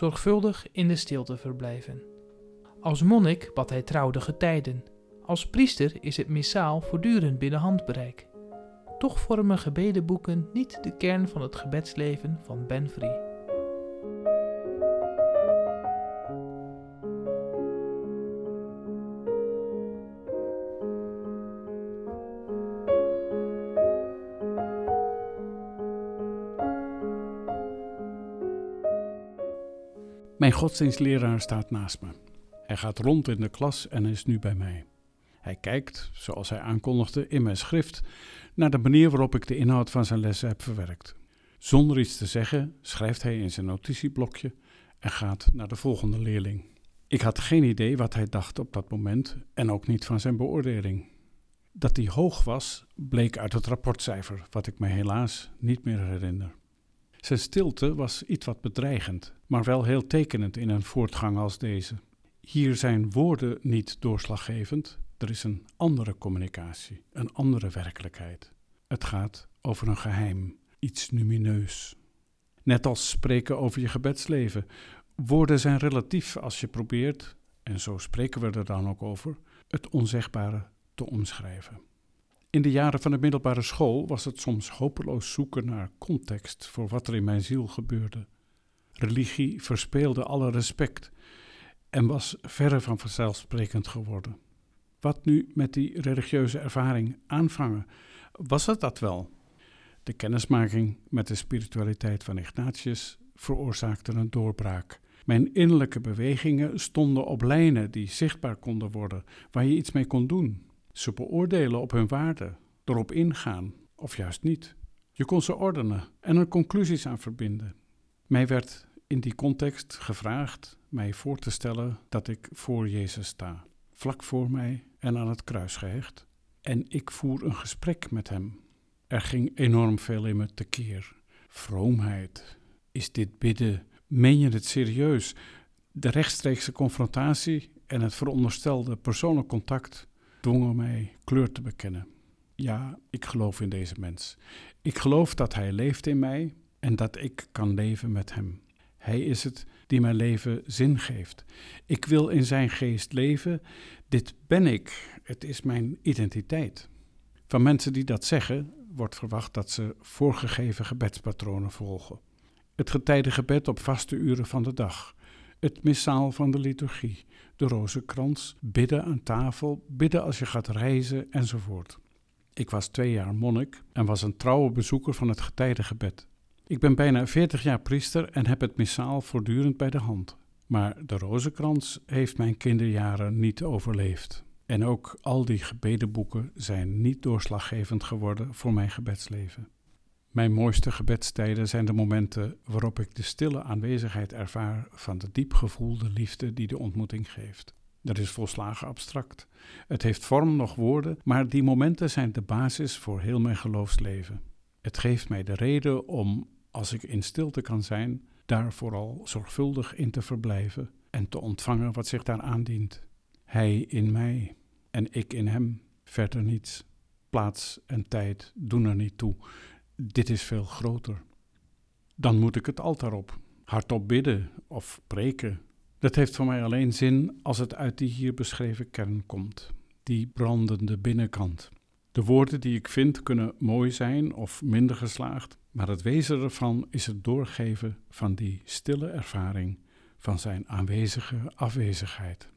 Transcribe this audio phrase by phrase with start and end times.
[0.00, 2.02] zorgvuldig in de stilte verblijven.
[2.80, 4.84] Als monnik bad hij trouw de getijden.
[5.24, 8.26] Als priester is het missaal voortdurend binnen handbereik.
[8.98, 12.90] Toch vormen gebedenboeken niet de kern van het gebedsleven van Ben
[30.40, 32.08] Mijn godsdienstleraar staat naast me.
[32.66, 34.86] Hij gaat rond in de klas en is nu bij mij.
[35.40, 38.02] Hij kijkt, zoals hij aankondigde in mijn schrift,
[38.54, 41.14] naar de manier waarop ik de inhoud van zijn lessen heb verwerkt.
[41.58, 44.54] Zonder iets te zeggen schrijft hij in zijn notitieblokje
[44.98, 46.64] en gaat naar de volgende leerling.
[47.06, 50.36] Ik had geen idee wat hij dacht op dat moment en ook niet van zijn
[50.36, 51.08] beoordeling.
[51.72, 56.58] Dat hij hoog was, bleek uit het rapportcijfer, wat ik me helaas niet meer herinner.
[57.20, 61.94] Zijn stilte was iets wat bedreigend, maar wel heel tekenend in een voortgang als deze.
[62.40, 68.52] Hier zijn woorden niet doorslaggevend, er is een andere communicatie, een andere werkelijkheid.
[68.86, 71.94] Het gaat over een geheim, iets lumineus.
[72.62, 74.66] Net als spreken over je gebedsleven.
[75.14, 79.36] Woorden zijn relatief als je probeert, en zo spreken we er dan ook over,
[79.68, 81.80] het onzegbare te omschrijven.
[82.50, 86.88] In de jaren van de middelbare school was het soms hopeloos zoeken naar context voor
[86.88, 88.26] wat er in mijn ziel gebeurde.
[88.92, 91.10] Religie verspeelde alle respect
[91.90, 94.36] en was verre van vanzelfsprekend geworden.
[95.00, 97.86] Wat nu met die religieuze ervaring aanvangen?
[98.32, 99.30] Was het dat wel?
[100.02, 105.00] De kennismaking met de spiritualiteit van Ignatius veroorzaakte een doorbraak.
[105.24, 110.26] Mijn innerlijke bewegingen stonden op lijnen die zichtbaar konden worden, waar je iets mee kon
[110.26, 110.69] doen.
[110.92, 114.74] Ze beoordelen op hun waarde, erop ingaan of juist niet.
[115.12, 117.74] Je kon ze ordenen en er conclusies aan verbinden.
[118.26, 123.64] Mij werd in die context gevraagd mij voor te stellen dat ik voor Jezus sta,
[123.92, 126.26] vlak voor mij en aan het kruis gehecht.
[126.60, 128.60] En ik voer een gesprek met hem.
[129.06, 131.16] Er ging enorm veel in me tekeer.
[131.48, 132.58] Vroomheid.
[132.92, 133.86] Is dit bidden?
[134.06, 135.34] Meen je het serieus?
[135.92, 140.08] De rechtstreekse confrontatie en het veronderstelde persoonlijk contact
[140.40, 142.06] dwongen mij kleur te bekennen.
[142.54, 144.36] Ja, ik geloof in deze mens.
[144.82, 148.60] Ik geloof dat hij leeft in mij en dat ik kan leven met hem.
[148.98, 151.44] Hij is het die mijn leven zin geeft.
[151.86, 153.62] Ik wil in zijn geest leven.
[154.08, 155.18] Dit ben ik.
[155.22, 156.88] Het is mijn identiteit.
[157.46, 162.20] Van mensen die dat zeggen, wordt verwacht dat ze voorgegeven gebedspatronen volgen.
[162.74, 165.14] Het getijdengebed op vaste uren van de dag,
[165.60, 167.24] het missaal van de liturgie,
[167.56, 171.98] de rozenkrans, bidden aan tafel, bidden als je gaat reizen enzovoort.
[172.52, 176.26] Ik was twee jaar monnik en was een trouwe bezoeker van het getijdengebed.
[176.66, 180.36] Ik ben bijna veertig jaar priester en heb het missaal voortdurend bij de hand.
[180.66, 184.44] Maar de rozenkrans heeft mijn kinderjaren niet overleefd.
[184.66, 189.68] En ook al die gebedenboeken zijn niet doorslaggevend geworden voor mijn gebedsleven.
[190.30, 195.54] Mijn mooiste gebedstijden zijn de momenten waarop ik de stille aanwezigheid ervaar van de diep
[195.54, 197.74] gevoelde liefde die de ontmoeting geeft.
[198.02, 199.46] Dat is volslagen abstract.
[199.86, 204.40] Het heeft vorm nog woorden, maar die momenten zijn de basis voor heel mijn geloofsleven.
[204.80, 209.94] Het geeft mij de reden om, als ik in stilte kan zijn, daar vooral zorgvuldig
[209.94, 213.02] in te verblijven en te ontvangen wat zich daar aandient.
[213.44, 214.56] Hij in mij
[214.90, 216.88] en ik in hem, verder niets.
[217.30, 219.36] Plaats en tijd doen er niet toe
[220.02, 221.22] dit is veel groter.
[222.14, 225.60] Dan moet ik het altaar op, hardop bidden of preken.
[225.98, 229.70] Dat heeft voor mij alleen zin als het uit die hier beschreven kern komt,
[230.02, 231.70] die brandende binnenkant.
[232.12, 236.86] De woorden die ik vind kunnen mooi zijn of minder geslaagd, maar het wezen ervan
[236.90, 239.78] is het doorgeven van die stille ervaring
[240.16, 242.48] van zijn aanwezige afwezigheid.